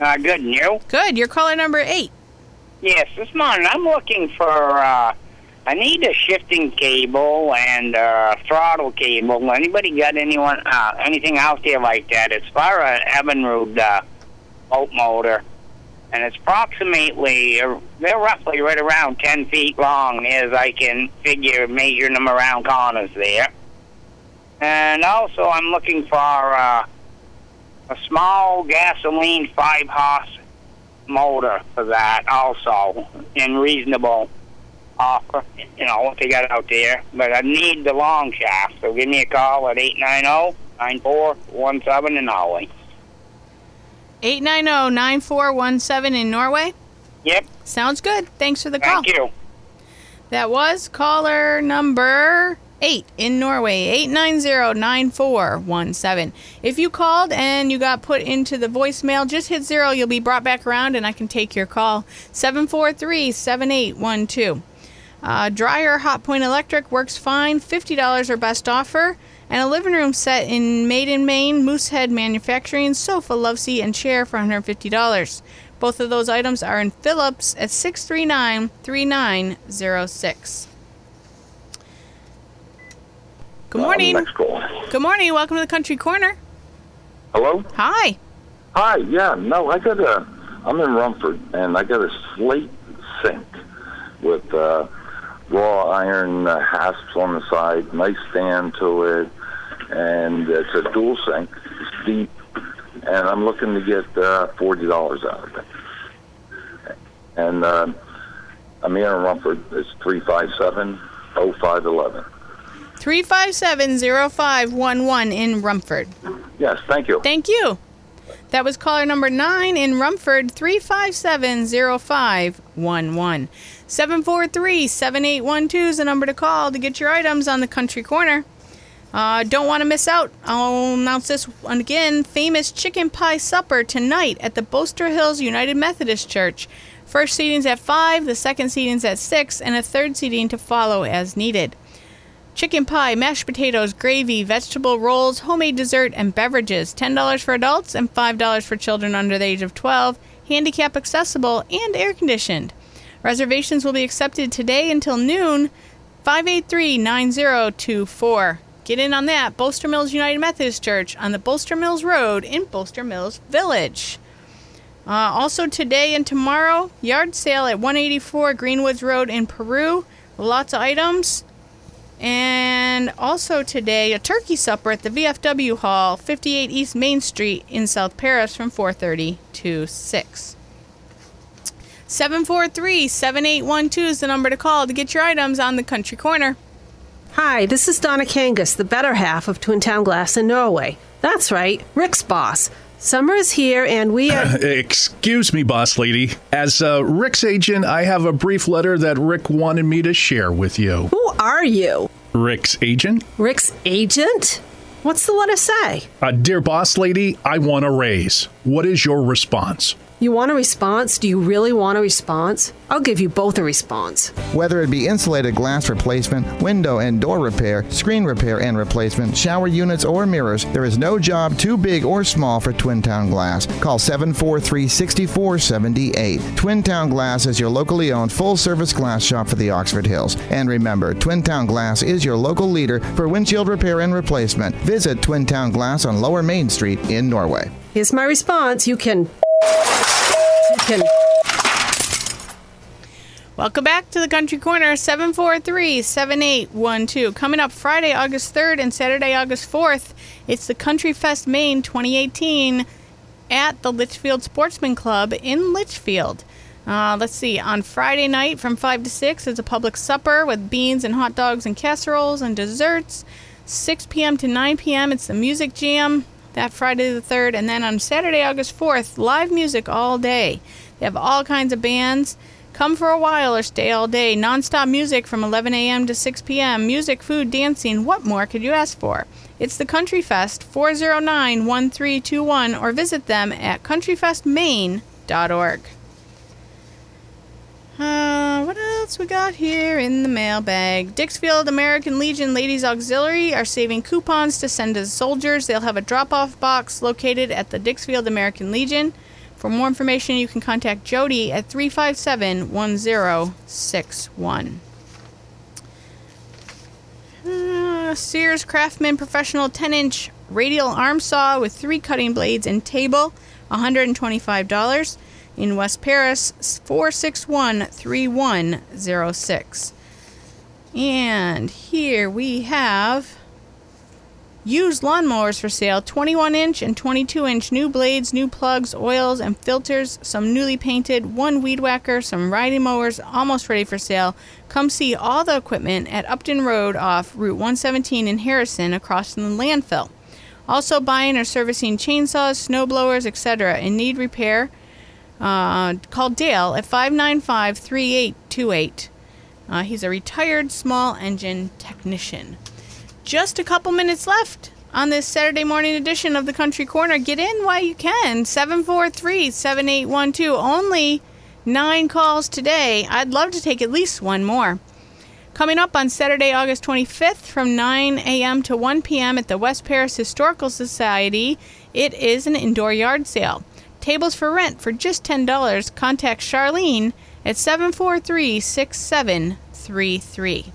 Uh, 0.00 0.16
good, 0.16 0.40
and 0.40 0.52
you? 0.52 0.80
Good. 0.88 1.16
You're 1.16 1.28
caller 1.28 1.54
number 1.54 1.78
eight. 1.78 2.10
Yes, 2.82 3.06
this 3.14 3.32
morning 3.36 3.68
I'm 3.70 3.84
looking 3.84 4.30
for, 4.30 4.50
uh, 4.50 5.14
I 5.64 5.74
need 5.74 6.02
a 6.02 6.12
shifting 6.12 6.72
cable 6.72 7.54
and 7.54 7.94
uh, 7.94 8.34
throttle 8.48 8.90
cable. 8.90 9.48
Anybody 9.52 9.96
got 9.96 10.16
anyone, 10.16 10.60
uh, 10.66 10.94
anything 10.98 11.38
out 11.38 11.62
there 11.62 11.78
like 11.78 12.10
that? 12.10 12.32
It's 12.32 12.48
for 12.48 12.82
an 12.82 13.02
Evinrude 13.06 13.78
uh, 13.78 14.00
boat 14.68 14.90
motor, 14.92 15.44
and 16.12 16.22
it's 16.22 16.36
approximately, 16.36 17.60
uh, 17.60 17.78
they're 18.00 18.18
roughly 18.18 18.60
right 18.60 18.80
around 18.80 19.18
10 19.18 19.46
feet 19.46 19.78
long 19.78 20.26
as 20.26 20.52
I 20.52 20.72
can 20.72 21.08
figure 21.22 21.68
measuring 21.68 22.14
them 22.14 22.28
around 22.28 22.64
corners 22.64 23.10
there. 23.14 23.48
And 24.60 25.04
also 25.04 25.48
I'm 25.48 25.66
looking 25.66 26.06
for, 26.06 26.16
uh, 26.16 26.86
a 27.90 27.96
small 28.06 28.64
gasoline 28.64 29.48
five 29.54 29.88
horse 29.88 30.38
motor 31.06 31.62
for 31.74 31.84
that 31.84 32.22
also 32.28 33.08
in 33.34 33.56
reasonable 33.56 34.28
offer 34.98 35.42
you 35.78 35.86
know 35.86 36.02
what 36.02 36.18
they 36.18 36.28
got 36.28 36.50
out 36.50 36.68
there 36.68 37.02
but 37.14 37.34
i 37.34 37.40
need 37.40 37.82
the 37.84 37.92
long 37.92 38.30
shaft 38.32 38.74
so 38.80 38.92
give 38.92 39.08
me 39.08 39.22
a 39.22 39.26
call 39.26 39.68
at 39.68 39.78
890-9417 39.78 42.18
in 42.18 42.28
Norway. 44.22 44.40
890-9417 44.40 46.14
in 46.14 46.30
Norway? 46.30 46.72
Yep. 47.24 47.46
Sounds 47.64 48.00
good. 48.00 48.28
Thanks 48.38 48.62
for 48.62 48.70
the 48.70 48.78
call. 48.78 49.02
Thank 49.02 49.16
you. 49.16 49.30
That 50.30 50.50
was 50.50 50.88
caller 50.88 51.60
number 51.62 52.58
eight 52.80 53.04
in 53.16 53.40
Norway, 53.40 54.06
890-9417. 54.06 56.32
If 56.62 56.78
you 56.78 56.90
called 56.90 57.32
and 57.32 57.72
you 57.72 57.78
got 57.78 58.02
put 58.02 58.20
into 58.22 58.56
the 58.58 58.68
voicemail, 58.68 59.26
just 59.26 59.48
hit 59.48 59.64
zero. 59.64 59.90
You'll 59.90 60.06
be 60.06 60.20
brought 60.20 60.44
back 60.44 60.64
around 60.66 60.94
and 60.96 61.06
I 61.06 61.12
can 61.12 61.28
take 61.28 61.56
your 61.56 61.66
call. 61.66 62.04
743-7812. 62.32 64.62
Uh, 65.20 65.48
dryer 65.48 65.98
Hotpoint 65.98 66.42
Electric 66.42 66.92
works 66.92 67.18
fine. 67.18 67.58
$50 67.58 68.30
or 68.30 68.36
best 68.36 68.68
offer. 68.68 69.16
And 69.50 69.62
a 69.62 69.66
living 69.66 69.94
room 69.94 70.12
set 70.12 70.46
in 70.48 70.88
Made 70.88 71.08
in 71.08 71.24
Maine, 71.24 71.64
Moosehead 71.64 72.10
Manufacturing, 72.10 72.92
sofa, 72.94 73.34
love 73.34 73.58
seat, 73.58 73.82
and 73.82 73.94
chair 73.94 74.26
for 74.26 74.38
$150. 74.38 75.42
Both 75.80 76.00
of 76.00 76.10
those 76.10 76.28
items 76.28 76.62
are 76.62 76.80
in 76.80 76.90
Phillips 76.90 77.54
at 77.58 77.70
639 77.70 78.70
3906. 78.82 80.68
Good 83.70 83.82
morning. 83.82 84.14
next 84.14 84.34
call. 84.34 84.62
Good 84.90 85.02
morning. 85.02 85.32
Welcome 85.32 85.56
to 85.56 85.60
the 85.60 85.66
Country 85.66 85.96
Corner. 85.96 86.36
Hello? 87.34 87.64
Hi. 87.74 88.18
Hi, 88.74 88.96
yeah, 88.96 89.34
no, 89.34 89.70
I 89.70 89.78
got 89.78 89.98
a, 89.98 90.26
I'm 90.64 90.80
in 90.80 90.94
Rumford, 90.94 91.40
and 91.52 91.76
I 91.76 91.84
got 91.84 92.02
a 92.02 92.10
slate 92.34 92.70
sink 93.22 93.46
with 94.22 94.52
uh, 94.54 94.86
raw 95.50 95.90
iron 95.90 96.46
uh, 96.46 96.60
hasps 96.60 97.16
on 97.16 97.34
the 97.34 97.50
side, 97.50 97.92
nice 97.92 98.16
stand 98.30 98.74
to 98.78 99.02
it, 99.02 99.28
and 99.90 100.48
it's 100.48 100.74
a 100.74 100.82
dual 100.92 101.16
sink. 101.26 101.50
It's 101.80 102.06
deep, 102.06 102.30
and 103.02 103.28
I'm 103.28 103.44
looking 103.44 103.74
to 103.74 103.80
get 103.80 104.04
uh, 104.16 104.48
$40 104.56 105.24
out 105.24 105.44
of 105.44 105.56
it. 105.56 105.64
And 107.36 107.64
uh, 107.64 107.92
I'm 108.82 108.96
here 108.96 109.14
in 109.14 109.22
Rumford. 109.22 109.62
It's 109.72 109.90
357 110.02 110.98
0511. 111.34 112.24
357 112.96 113.98
0511 114.30 115.32
in 115.32 115.62
Rumford. 115.62 116.08
Yes, 116.58 116.80
thank 116.88 117.08
you. 117.08 117.20
Thank 117.22 117.48
you. 117.48 117.78
That 118.50 118.64
was 118.64 118.76
caller 118.76 119.06
number 119.06 119.30
nine 119.30 119.76
in 119.76 120.00
Rumford, 120.00 120.50
357 120.52 121.66
0511. 121.98 123.48
743 123.86 124.86
7812 124.86 125.88
is 125.88 125.96
the 125.98 126.04
number 126.04 126.26
to 126.26 126.34
call 126.34 126.72
to 126.72 126.78
get 126.78 126.98
your 126.98 127.10
items 127.10 127.46
on 127.46 127.60
the 127.60 127.68
Country 127.68 128.02
Corner. 128.02 128.44
Uh, 129.12 129.42
don't 129.42 129.66
want 129.66 129.80
to 129.80 129.88
miss 129.88 130.06
out. 130.06 130.30
I'll 130.44 130.94
announce 130.94 131.28
this 131.28 131.44
one 131.44 131.80
again. 131.80 132.24
Famous 132.24 132.70
chicken 132.70 133.08
pie 133.08 133.38
supper 133.38 133.82
tonight 133.82 134.36
at 134.40 134.54
the 134.54 134.62
Bolster 134.62 135.08
Mills 135.08 135.40
United 135.40 135.76
Methodist 135.76 136.28
Church. 136.28 136.68
First 137.06 137.34
seating's 137.34 137.64
at 137.64 137.78
5, 137.78 138.26
the 138.26 138.34
second 138.34 138.68
seating's 138.68 139.04
at 139.04 139.18
6, 139.18 139.62
and 139.62 139.74
a 139.74 139.82
third 139.82 140.16
seating 140.16 140.46
to 140.48 140.58
follow 140.58 141.04
as 141.04 141.38
needed. 141.38 141.74
Chicken 142.54 142.84
pie, 142.84 143.14
mashed 143.14 143.46
potatoes, 143.46 143.94
gravy, 143.94 144.42
vegetable 144.42 144.98
rolls, 144.98 145.38
homemade 145.40 145.76
dessert, 145.76 146.12
and 146.14 146.34
beverages. 146.34 146.94
$10 146.94 147.42
for 147.42 147.54
adults 147.54 147.94
and 147.94 148.12
$5 148.12 148.62
for 148.64 148.76
children 148.76 149.14
under 149.14 149.38
the 149.38 149.44
age 149.44 149.62
of 149.62 149.74
12. 149.74 150.18
Handicap 150.48 150.96
accessible 150.96 151.64
and 151.70 151.96
air 151.96 152.12
conditioned. 152.12 152.74
Reservations 153.22 153.84
will 153.84 153.92
be 153.92 154.04
accepted 154.04 154.52
today 154.52 154.90
until 154.90 155.16
noon. 155.16 155.70
583 156.24 156.98
9024. 156.98 158.60
Get 158.88 158.98
in 158.98 159.12
on 159.12 159.26
that. 159.26 159.58
Bolster 159.58 159.86
Mills 159.86 160.14
United 160.14 160.38
Methodist 160.38 160.82
Church 160.82 161.14
on 161.18 161.32
the 161.32 161.38
Bolster 161.38 161.76
Mills 161.76 162.02
Road 162.02 162.42
in 162.42 162.64
Bolster 162.64 163.04
Mills 163.04 163.38
Village. 163.50 164.18
Uh, 165.06 165.10
also 165.10 165.66
today 165.66 166.14
and 166.14 166.26
tomorrow, 166.26 166.90
yard 167.02 167.34
sale 167.34 167.66
at 167.66 167.80
184 167.80 168.54
Greenwoods 168.54 169.02
Road 169.02 169.28
in 169.28 169.46
Peru. 169.46 170.06
Lots 170.38 170.72
of 170.72 170.80
items. 170.80 171.44
And 172.18 173.12
also 173.18 173.62
today, 173.62 174.14
a 174.14 174.18
turkey 174.18 174.56
supper 174.56 174.92
at 174.92 175.02
the 175.02 175.10
VFW 175.10 175.76
Hall, 175.76 176.16
58 176.16 176.70
East 176.70 176.96
Main 176.96 177.20
Street 177.20 177.66
in 177.68 177.86
South 177.86 178.16
Paris 178.16 178.56
from 178.56 178.70
4:30 178.70 179.36
to 179.52 179.86
6. 179.86 180.56
743-7812 182.08 183.98
is 183.98 184.20
the 184.20 184.26
number 184.26 184.48
to 184.48 184.56
call 184.56 184.86
to 184.86 184.94
get 184.94 185.12
your 185.12 185.24
items 185.24 185.60
on 185.60 185.76
the 185.76 185.82
Country 185.82 186.16
Corner. 186.16 186.56
Hi, 187.32 187.66
this 187.66 187.88
is 187.88 188.00
Donna 188.00 188.24
Kangas, 188.24 188.76
the 188.76 188.84
better 188.84 189.14
half 189.14 189.48
of 189.48 189.60
Twin 189.60 189.80
Town 189.80 190.04
Glass 190.04 190.36
in 190.36 190.46
Norway. 190.46 190.96
That's 191.20 191.52
right, 191.52 191.82
Rick's 191.94 192.22
boss. 192.22 192.70
Summer 192.98 193.34
is 193.34 193.52
here 193.52 193.84
and 193.84 194.12
we 194.12 194.30
are. 194.32 194.56
Excuse 194.64 195.52
me, 195.52 195.62
boss 195.62 195.98
lady. 195.98 196.32
As 196.52 196.82
uh, 196.82 197.04
Rick's 197.04 197.44
agent, 197.44 197.84
I 197.84 198.04
have 198.04 198.24
a 198.24 198.32
brief 198.32 198.66
letter 198.66 198.98
that 198.98 199.18
Rick 199.18 199.50
wanted 199.50 199.84
me 199.84 200.02
to 200.02 200.12
share 200.12 200.50
with 200.50 200.78
you. 200.80 201.06
Who 201.08 201.26
are 201.38 201.64
you? 201.64 202.10
Rick's 202.32 202.76
agent? 202.82 203.22
Rick's 203.36 203.72
agent? 203.84 204.60
What's 205.04 205.26
the 205.26 205.32
letter 205.32 205.56
say? 205.56 206.02
Uh, 206.20 206.32
dear 206.32 206.60
boss 206.60 206.98
lady, 206.98 207.38
I 207.44 207.58
want 207.58 207.84
a 207.84 207.90
raise. 207.90 208.44
What 208.64 208.84
is 208.84 209.04
your 209.04 209.22
response? 209.22 209.94
You 210.20 210.32
want 210.32 210.50
a 210.50 210.54
response? 210.54 211.16
Do 211.16 211.28
you 211.28 211.40
really 211.40 211.72
want 211.72 211.96
a 211.96 212.00
response? 212.00 212.72
I'll 212.90 212.98
give 212.98 213.20
you 213.20 213.28
both 213.28 213.56
a 213.56 213.62
response. 213.62 214.30
Whether 214.52 214.82
it 214.82 214.90
be 214.90 215.06
insulated 215.06 215.54
glass 215.54 215.88
replacement, 215.88 216.60
window 216.60 216.98
and 216.98 217.20
door 217.20 217.38
repair, 217.38 217.88
screen 217.92 218.24
repair 218.24 218.60
and 218.60 218.76
replacement, 218.76 219.36
shower 219.36 219.68
units, 219.68 220.04
or 220.04 220.26
mirrors, 220.26 220.64
there 220.72 220.84
is 220.84 220.98
no 220.98 221.20
job 221.20 221.56
too 221.56 221.76
big 221.76 222.04
or 222.04 222.24
small 222.24 222.58
for 222.58 222.72
Twin 222.72 223.00
Town 223.00 223.30
Glass. 223.30 223.66
Call 223.80 224.00
743 224.00 224.88
6478. 224.88 226.40
Twin 226.56 226.82
Town 226.82 227.10
Glass 227.10 227.46
is 227.46 227.60
your 227.60 227.70
locally 227.70 228.10
owned 228.10 228.32
full 228.32 228.56
service 228.56 228.92
glass 228.92 229.22
shop 229.22 229.46
for 229.46 229.54
the 229.54 229.70
Oxford 229.70 230.04
Hills. 230.04 230.34
And 230.50 230.68
remember, 230.68 231.14
Twin 231.14 231.44
Town 231.44 231.64
Glass 231.64 232.02
is 232.02 232.24
your 232.24 232.36
local 232.36 232.68
leader 232.68 232.98
for 233.14 233.28
windshield 233.28 233.68
repair 233.68 234.00
and 234.00 234.12
replacement. 234.12 234.74
Visit 234.76 235.22
Twin 235.22 235.46
Town 235.46 235.70
Glass 235.70 236.04
on 236.04 236.20
Lower 236.20 236.42
Main 236.42 236.68
Street 236.68 236.98
in 237.08 237.28
Norway. 237.28 237.70
Here's 237.94 238.12
my 238.12 238.24
response. 238.24 238.88
You 238.88 238.96
can. 238.96 239.30
Can. 240.88 241.02
Welcome 243.56 243.84
back 243.84 244.10
to 244.10 244.20
the 244.20 244.28
Country 244.28 244.58
Corner, 244.58 244.94
743-7812. 244.94 247.34
Coming 247.34 247.60
up 247.60 247.72
Friday, 247.72 248.14
August 248.14 248.54
3rd 248.54 248.80
and 248.80 248.94
Saturday, 248.94 249.34
August 249.34 249.70
4th, 249.70 250.14
it's 250.46 250.66
the 250.66 250.74
Country 250.74 251.12
Fest 251.12 251.46
Maine 251.46 251.82
2018 251.82 252.86
at 253.50 253.82
the 253.82 253.92
Litchfield 253.92 254.42
Sportsman 254.42 254.94
Club 254.94 255.34
in 255.42 255.74
Litchfield. 255.74 256.42
Uh, 256.86 257.18
let's 257.20 257.34
see, 257.34 257.58
on 257.58 257.82
Friday 257.82 258.28
night 258.28 258.58
from 258.58 258.76
5 258.76 259.02
to 259.02 259.10
6 259.10 259.46
is 259.46 259.58
a 259.58 259.62
public 259.62 259.98
supper 259.98 260.46
with 260.46 260.70
beans 260.70 261.04
and 261.04 261.14
hot 261.14 261.34
dogs 261.34 261.66
and 261.66 261.76
casseroles 261.76 262.40
and 262.40 262.56
desserts. 262.56 263.26
6 263.66 264.06
p.m. 264.06 264.38
to 264.38 264.48
9 264.48 264.78
p.m. 264.78 265.12
it's 265.12 265.26
the 265.26 265.34
music 265.34 265.74
jam 265.74 266.24
that 266.54 266.72
Friday 266.72 267.12
the 267.12 267.20
3rd. 267.20 267.54
And 267.54 267.68
then 267.68 267.82
on 267.82 267.98
Saturday, 267.98 268.42
August 268.42 268.78
4th, 268.78 269.18
live 269.18 269.50
music 269.50 269.88
all 269.88 270.18
day. 270.18 270.60
They 270.98 271.06
have 271.06 271.16
all 271.16 271.42
kinds 271.44 271.72
of 271.72 271.82
bands. 271.82 272.36
Come 272.72 272.96
for 272.96 273.10
a 273.10 273.18
while 273.18 273.56
or 273.56 273.62
stay 273.62 273.90
all 273.90 274.06
day. 274.06 274.36
Non-stop 274.36 274.88
music 274.88 275.26
from 275.26 275.42
11 275.42 275.74
a.m. 275.74 276.06
to 276.06 276.14
6 276.14 276.42
p.m. 276.42 276.86
Music, 276.86 277.22
food, 277.22 277.50
dancing. 277.50 278.04
What 278.04 278.24
more 278.24 278.46
could 278.46 278.62
you 278.62 278.72
ask 278.72 278.96
for? 278.98 279.26
It's 279.58 279.76
the 279.76 279.84
Country 279.84 280.22
Fest, 280.22 280.64
409-1321, 280.72 282.80
or 282.80 282.92
visit 282.92 283.26
them 283.26 283.50
at 283.50 283.82
countryfestmaine.org. 283.82 285.80
Uh, 287.98 288.64
what 288.64 288.76
else 288.76 289.18
we 289.18 289.26
got 289.26 289.56
here 289.56 289.98
in 289.98 290.22
the 290.22 290.28
mailbag? 290.28 291.16
Dixfield 291.16 291.66
American 291.66 292.20
Legion 292.20 292.54
Ladies 292.54 292.84
Auxiliary 292.84 293.52
are 293.52 293.64
saving 293.64 294.02
coupons 294.02 294.58
to 294.58 294.68
send 294.68 294.94
to 294.94 295.04
soldiers. 295.04 295.66
They'll 295.66 295.80
have 295.80 295.96
a 295.96 296.00
drop-off 296.00 296.60
box 296.60 297.02
located 297.02 297.50
at 297.50 297.70
the 297.70 297.80
Dixfield 297.80 298.28
American 298.28 298.70
Legion. 298.70 299.14
For 299.56 299.68
more 299.68 299.88
information, 299.88 300.36
you 300.36 300.46
can 300.46 300.60
contact 300.60 301.02
Jody 301.02 301.50
at 301.50 301.66
357 301.66 302.72
1061. 302.72 304.80
Uh, 307.44 308.14
Sears 308.14 308.64
Craftsman 308.64 309.16
Professional 309.16 309.68
10 309.68 309.92
inch 309.92 310.30
radial 310.48 310.86
arm 310.86 311.18
saw 311.18 311.58
with 311.58 311.72
three 311.72 311.98
cutting 311.98 312.32
blades 312.32 312.64
and 312.64 312.84
table, 312.84 313.32
$125. 313.72 315.16
In 315.58 315.76
West 315.76 316.00
Paris, 316.00 316.80
461 316.84 317.86
3106. 317.86 319.92
And 320.94 321.70
here 321.70 322.30
we 322.30 322.62
have 322.62 323.36
Used 324.64 325.02
lawnmowers 325.02 325.58
for 325.58 325.70
sale 325.70 326.02
21 326.02 326.54
inch 326.54 326.82
and 326.82 326.94
22 326.94 327.46
inch 327.46 327.72
new 327.72 327.88
blades, 327.88 328.34
new 328.34 328.46
plugs, 328.46 328.94
oils, 328.94 329.40
and 329.40 329.56
filters, 329.56 330.18
some 330.20 330.52
newly 330.52 330.76
painted, 330.76 331.34
one 331.34 331.62
weed 331.62 331.80
whacker, 331.80 332.20
some 332.20 332.52
riding 332.52 332.82
mowers 332.82 333.18
almost 333.18 333.70
ready 333.70 333.84
for 333.84 333.96
sale. 333.96 334.36
Come 334.68 334.90
see 334.90 335.14
all 335.14 335.42
the 335.42 335.56
equipment 335.56 336.12
at 336.12 336.28
Upton 336.28 336.66
Road 336.66 336.96
off 336.96 337.32
Route 337.34 337.54
117 337.54 338.28
in 338.28 338.40
Harrison 338.40 338.92
across 338.92 339.32
from 339.32 339.56
the 339.56 339.64
landfill. 339.64 340.10
Also, 340.68 341.00
buying 341.00 341.38
or 341.38 341.44
servicing 341.44 341.96
chainsaws, 341.96 342.56
snow 342.56 342.86
blowers, 342.86 343.24
etc. 343.24 343.78
in 343.78 343.96
need 343.96 344.18
repair. 344.18 344.68
Uh, 345.40 345.94
call 346.10 346.30
Dale 346.30 346.74
at 346.74 346.84
595 346.84 347.78
3828. 347.78 349.08
Uh, 349.68 349.82
he's 349.82 350.02
a 350.02 350.08
retired 350.08 350.72
small 350.72 351.14
engine 351.16 351.70
technician 351.78 352.56
just 353.28 353.58
a 353.58 353.64
couple 353.64 353.92
minutes 353.92 354.26
left 354.26 354.70
on 354.94 355.10
this 355.10 355.26
Saturday 355.26 355.62
morning 355.62 355.94
edition 355.94 356.34
of 356.34 356.46
the 356.46 356.52
Country 356.54 356.86
Corner. 356.86 357.18
Get 357.18 357.38
in 357.38 357.62
while 357.62 357.82
you 357.82 357.94
can. 357.94 358.46
743 358.46 359.50
7812. 359.50 360.58
Only 360.58 361.20
nine 361.66 362.08
calls 362.08 362.48
today. 362.48 363.06
I'd 363.10 363.34
love 363.34 363.50
to 363.50 363.60
take 363.60 363.82
at 363.82 363.90
least 363.90 364.22
one 364.22 364.44
more. 364.44 364.78
Coming 365.52 365.76
up 365.76 365.94
on 365.94 366.08
Saturday, 366.08 366.54
August 366.54 366.82
25th 366.84 367.44
from 367.44 367.76
9 367.76 368.18
a.m. 368.20 368.62
to 368.62 368.74
1 368.74 369.02
p.m. 369.02 369.36
at 369.36 369.48
the 369.48 369.58
West 369.58 369.84
Paris 369.84 370.16
Historical 370.16 370.70
Society, 370.70 371.58
it 371.92 372.14
is 372.14 372.46
an 372.46 372.56
indoor 372.56 372.94
yard 372.94 373.26
sale. 373.26 373.62
Tables 374.00 374.34
for 374.34 374.50
rent 374.50 374.80
for 374.80 374.92
just 374.92 375.24
$10. 375.24 375.94
Contact 375.94 376.40
Charlene 376.40 377.12
at 377.44 377.56
743 377.56 378.60
6733. 378.60 380.72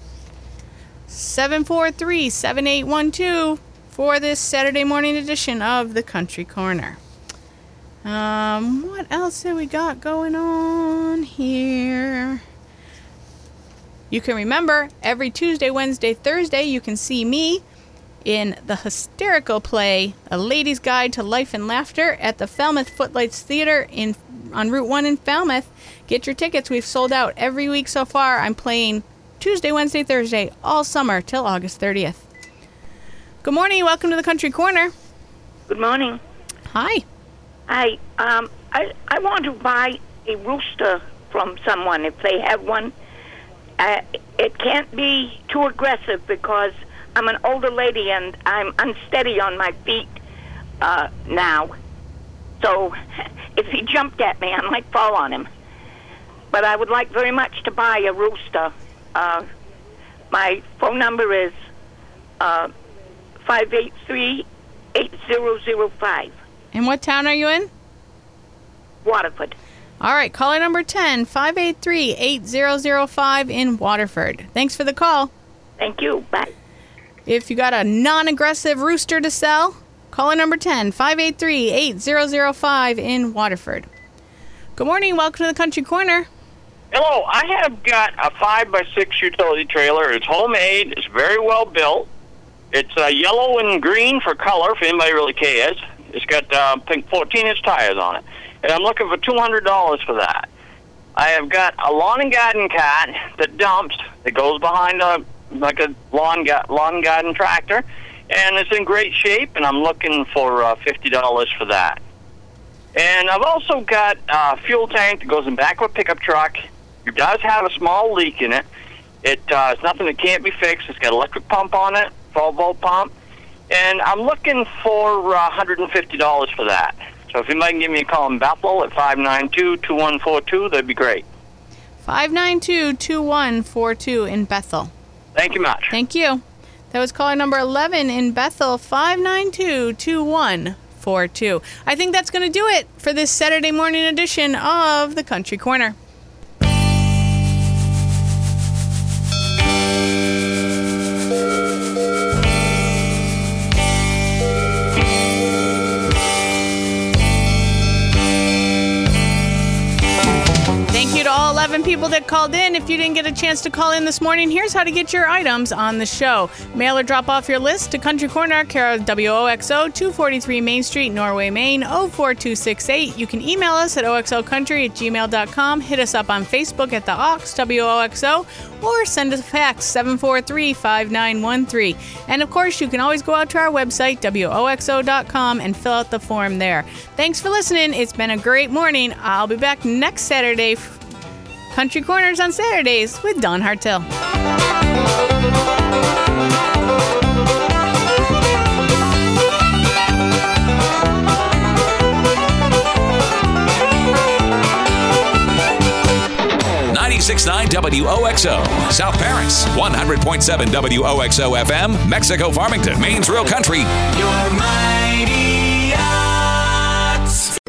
743 1.08 2.30
7812 2.30 3.60
for 3.90 4.20
this 4.20 4.40
Saturday 4.40 4.84
morning 4.84 5.16
edition 5.16 5.62
of 5.62 5.94
the 5.94 6.04
Country 6.04 6.44
Corner. 6.44 6.98
Um, 8.04 8.88
what 8.88 9.10
else 9.12 9.44
have 9.44 9.56
we 9.56 9.66
got 9.66 10.02
going 10.02 10.36
on 10.36 11.24
here? 11.24 12.42
You 14.10 14.22
can 14.22 14.36
remember 14.36 14.90
every 15.02 15.30
Tuesday, 15.30 15.70
Wednesday, 15.70 16.14
Thursday, 16.14 16.64
you 16.64 16.82
can 16.82 16.98
see 16.98 17.24
me 17.24 17.64
in 18.26 18.56
the 18.66 18.78
hysterical 18.78 19.60
play 19.60 20.14
A 20.32 20.38
Lady's 20.38 20.80
Guide 20.80 21.14
to 21.14 21.24
Life 21.24 21.54
and 21.54 21.68
Laughter 21.68 22.14
at 22.20 22.38
the 22.38 22.48
Falmouth 22.48 22.90
Footlights 22.90 23.42
Theater 23.42 23.88
in 23.92 24.16
on 24.54 24.70
Route 24.70 24.88
1 24.88 25.06
in 25.06 25.18
Falmouth. 25.18 25.70
Get 26.08 26.28
your 26.28 26.36
tickets. 26.36 26.70
We've 26.70 26.86
sold 26.86 27.12
out 27.12 27.34
every 27.38 27.68
week 27.70 27.88
so 27.88 28.06
far. 28.06 28.40
I'm 28.40 28.56
playing 28.56 29.04
Tuesday, 29.40 29.72
Wednesday, 29.72 30.04
Thursday, 30.04 30.52
all 30.64 30.84
summer 30.84 31.22
till 31.22 31.46
August 31.46 31.82
30th. 31.82 32.24
Good 33.42 33.54
morning. 33.54 33.84
Welcome 33.84 34.10
to 34.12 34.16
the 34.16 34.24
Country 34.24 34.52
Corner. 34.52 34.92
Good 35.68 35.80
morning. 35.80 36.20
Hi. 36.68 37.04
Hi. 37.68 37.98
Um, 38.18 38.50
I 38.72 38.94
I 39.08 39.20
want 39.20 39.46
to 39.46 39.52
buy 39.52 40.00
a 40.28 40.36
rooster 40.38 41.02
from 41.32 41.58
someone 41.66 42.06
if 42.06 42.18
they 42.22 42.40
have 42.40 42.64
one. 42.64 42.94
Uh, 43.80 44.02
it 44.38 44.58
can't 44.58 44.90
be 44.96 45.40
too 45.50 45.64
aggressive 45.64 46.26
because 46.28 46.74
I'm 47.16 47.28
an 47.28 47.38
older 47.44 47.70
lady 47.70 48.12
and 48.12 48.36
I'm 48.46 48.74
unsteady 48.80 49.40
on 49.40 49.58
my 49.58 49.72
feet 49.86 50.08
uh, 50.82 51.10
now. 51.28 51.72
So 52.62 52.94
if 53.58 53.68
he 53.68 53.82
jumped 53.84 54.22
at 54.22 54.40
me, 54.40 54.52
I 54.52 54.62
might 54.62 54.86
fall 54.86 55.16
on 55.16 55.32
him. 55.32 55.48
But 56.52 56.64
I 56.64 56.76
would 56.76 56.90
like 56.90 57.10
very 57.10 57.32
much 57.32 57.64
to 57.64 57.72
buy 57.72 58.00
a 58.00 58.14
rooster. 58.14 58.72
Uh, 59.16 59.44
my 60.32 60.62
phone 60.80 61.00
number 61.00 61.34
is 61.34 61.54
uh, 62.40 62.70
five 63.46 63.74
eight 63.74 63.94
three 64.06 64.46
eight 64.96 65.14
zero 65.28 65.60
zero 65.60 65.90
five. 66.00 66.32
And 66.74 66.88
what 66.88 67.02
town 67.02 67.28
are 67.28 67.34
you 67.34 67.48
in? 67.48 67.70
Waterford. 69.06 69.56
All 70.02 70.14
right, 70.14 70.34
caller 70.34 70.60
number 70.60 70.84
10, 70.84 71.26
583 71.26 72.16
8005 72.16 73.50
in 73.50 73.78
Waterford. 73.78 74.46
Thanks 74.54 74.76
for 74.76 74.84
the 74.84 74.92
call. 74.92 75.32
Thank 75.78 76.02
you. 76.02 76.26
Bye. 76.30 76.52
If 77.26 77.50
you 77.50 77.56
got 77.56 77.74
a 77.74 77.86
non 77.86 78.28
aggressive 78.28 78.82
rooster 78.82 79.22
to 79.22 79.32
sell, 79.32 79.78
call 80.12 80.26
caller 80.26 80.36
number 80.36 80.58
10, 80.58 80.92
583 80.92 81.72
8005 81.72 83.00
in 83.00 83.34
Waterford. 83.34 83.86
Good 84.76 84.88
morning. 84.88 85.16
Welcome 85.16 85.46
to 85.46 85.48
the 85.48 85.54
Country 85.54 85.84
Corner. 85.84 86.28
Hello, 86.92 87.24
I 87.24 87.46
have 87.62 87.82
got 87.84 88.14
a 88.22 88.30
five 88.38 88.70
by 88.72 88.84
six 88.94 89.22
utility 89.22 89.64
trailer. 89.64 90.12
It's 90.12 90.26
homemade. 90.26 90.96
It's 90.98 91.08
very 91.08 91.40
well 91.40 91.64
built. 91.64 92.10
It's 92.74 92.92
uh, 92.98 93.06
yellow 93.06 93.58
and 93.60 93.82
green 93.82 94.20
for 94.20 94.36
color, 94.36 94.74
if 94.74 94.82
anybody 94.82 95.14
really 95.14 95.34
cares. 95.34 95.82
It's 96.12 96.26
got 96.26 96.52
uh, 96.54 96.76
pink 96.78 97.08
14 97.08 97.48
inch 97.48 97.64
tires 97.64 97.98
on 97.98 98.18
it, 98.18 98.26
and 98.64 98.72
I'm 98.74 98.82
looking 98.82 99.08
for 99.08 99.16
two 99.16 99.38
hundred 99.38 99.64
dollars 99.64 100.02
for 100.02 100.16
that. 100.16 100.50
I 101.16 101.30
have 101.30 101.48
got 101.48 101.74
a 101.84 101.90
lawn 101.94 102.20
and 102.20 102.34
garden 102.34 102.68
cart 102.68 103.12
that 103.38 103.56
dumps 103.56 103.96
that 104.24 104.34
goes 104.34 104.60
behind 104.60 105.02
a 105.02 105.24
like 105.60 105.80
a 105.80 105.94
lawn 106.12 106.44
ga- 106.44 106.66
lawn 106.70 107.02
garden 107.02 107.34
tractor, 107.34 107.84
and 108.30 108.56
it's 108.58 108.72
in 108.76 108.84
great 108.84 109.14
shape. 109.14 109.52
And 109.56 109.66
I'm 109.66 109.78
looking 109.78 110.26
for 110.26 110.64
uh, 110.64 110.76
fifty 110.76 111.10
dollars 111.10 111.52
for 111.58 111.66
that. 111.66 112.02
And 112.96 113.30
I've 113.30 113.42
also 113.42 113.82
got 113.82 114.18
a 114.30 114.58
fuel 114.58 114.88
tank 114.88 115.22
that 115.22 115.28
goes 115.28 115.48
in 115.48 115.56
back 115.56 115.82
of 115.82 115.90
a 115.90 115.94
pickup 115.94 116.20
truck. 116.20 116.58
It 117.06 117.16
does 117.16 117.42
have 117.42 117.66
a 117.66 117.72
small 117.72 118.14
leak 118.14 118.42
in 118.42 118.54
it. 118.54 118.66
It 119.24 119.40
uh, 119.52 119.72
it's 119.74 119.84
nothing 119.84 120.06
that 120.06 120.18
can't 120.18 120.44
be 120.44 120.52
fixed. 120.52 120.90
It's 120.90 121.00
got 121.00 121.14
electric 121.14 121.48
pump 121.48 121.74
on 121.74 121.96
it, 121.96 122.12
12 122.34 122.56
volt 122.56 122.82
pump, 122.82 123.14
and 123.72 124.02
I'm 124.02 124.22
looking 124.22 124.66
for 124.84 125.36
uh, 125.36 125.50
$150 125.50 126.56
for 126.56 126.66
that. 126.66 126.96
So 127.32 127.40
if 127.40 127.50
anybody 127.50 127.72
can 127.72 127.80
give 127.80 127.92
me 127.92 128.02
a 128.02 128.06
call 128.06 128.32
in 128.32 128.38
Bethel 128.38 128.84
at 128.84 128.92
592-2142, 128.92 130.70
that'd 130.70 130.86
be 130.86 130.94
great. 130.94 131.26
592 132.06 132.94
2142 132.98 134.26
in 134.26 134.46
Bethel. 134.46 134.92
Thank 135.36 135.56
you 135.56 135.62
much. 135.62 135.88
Thank 135.90 136.16
you. 136.16 136.42
That 136.92 137.00
was 137.00 137.12
caller 137.12 137.36
number 137.36 137.58
11 137.58 138.10
in 138.10 138.32
Bethel, 138.34 138.78
592 138.78 139.94
2142. 139.94 141.62
I 141.86 141.96
think 141.96 142.14
that's 142.14 142.30
going 142.30 142.46
to 142.46 142.54
do 142.54 142.68
it 142.68 142.88
for 142.98 143.14
this 143.14 143.32
Saturday 143.32 143.72
morning 143.72 144.04
edition 144.04 144.56
of 144.56 145.16
the 145.16 145.24
Country 145.24 145.58
Corner. 145.58 145.96
11 161.74 161.92
people 161.92 162.08
that 162.08 162.28
called 162.28 162.54
in. 162.54 162.76
If 162.76 162.88
you 162.88 162.98
didn't 162.98 163.16
get 163.16 163.26
a 163.26 163.32
chance 163.32 163.60
to 163.62 163.72
call 163.72 163.94
in 163.94 164.06
this 164.06 164.22
morning, 164.22 164.52
here's 164.52 164.74
how 164.74 164.84
to 164.84 164.92
get 164.92 165.12
your 165.12 165.28
items 165.28 165.72
on 165.72 165.98
the 165.98 166.06
show. 166.06 166.52
Mail 166.76 167.00
or 167.00 167.02
drop 167.02 167.30
off 167.30 167.50
your 167.50 167.58
list 167.58 167.90
to 167.94 167.98
Country 167.98 168.30
Corner, 168.30 168.64
care 168.64 168.96
WOXO, 169.00 169.92
243 169.92 170.62
Main 170.62 170.84
Street, 170.84 171.10
Norway, 171.10 171.50
Maine, 171.50 171.82
04268. 171.82 173.18
You 173.18 173.26
can 173.26 173.42
email 173.42 173.72
us 173.72 173.98
at 173.98 174.04
oxocountry 174.04 174.86
at 174.86 174.92
gmail.com, 174.92 175.82
hit 175.82 175.98
us 175.98 176.14
up 176.14 176.30
on 176.30 176.46
Facebook 176.46 176.94
at 176.94 177.08
the 177.08 177.12
Ox, 177.12 177.56
WOXO, 177.56 178.46
or 178.84 179.06
send 179.06 179.34
us 179.34 179.40
a 179.40 179.44
fax, 179.44 179.86
743 179.86 180.74
5913. 180.74 181.98
And 182.28 182.44
of 182.44 182.52
course, 182.52 182.82
you 182.82 182.88
can 182.88 183.00
always 183.00 183.24
go 183.24 183.34
out 183.34 183.50
to 183.50 183.58
our 183.58 183.72
website, 183.72 184.22
WOXO.com, 184.22 185.60
and 185.60 185.76
fill 185.76 185.94
out 185.94 186.12
the 186.12 186.20
form 186.20 186.60
there. 186.60 186.84
Thanks 187.16 187.42
for 187.42 187.50
listening. 187.50 187.96
It's 187.96 188.14
been 188.14 188.30
a 188.30 188.38
great 188.38 188.70
morning. 188.70 189.16
I'll 189.18 189.48
be 189.48 189.58
back 189.58 189.84
next 189.84 190.26
Saturday. 190.26 190.76
Country 191.74 192.02
Corners 192.02 192.40
on 192.40 192.52
Saturdays 192.52 193.22
with 193.24 193.42
Dawn 193.42 193.60
Hartill. 193.60 194.00
Ninety-six 206.94 207.46
nine 207.48 207.68
WOXO, 207.68 208.92
South 208.92 209.18
Paris, 209.18 209.66
100.7 209.76 210.68
WOXO 210.68 211.64
FM, 211.64 212.08
Mexico, 212.10 212.52
Farmington, 212.52 213.00
Maine's 213.02 213.30
Real 213.30 213.46
Country. 213.46 213.84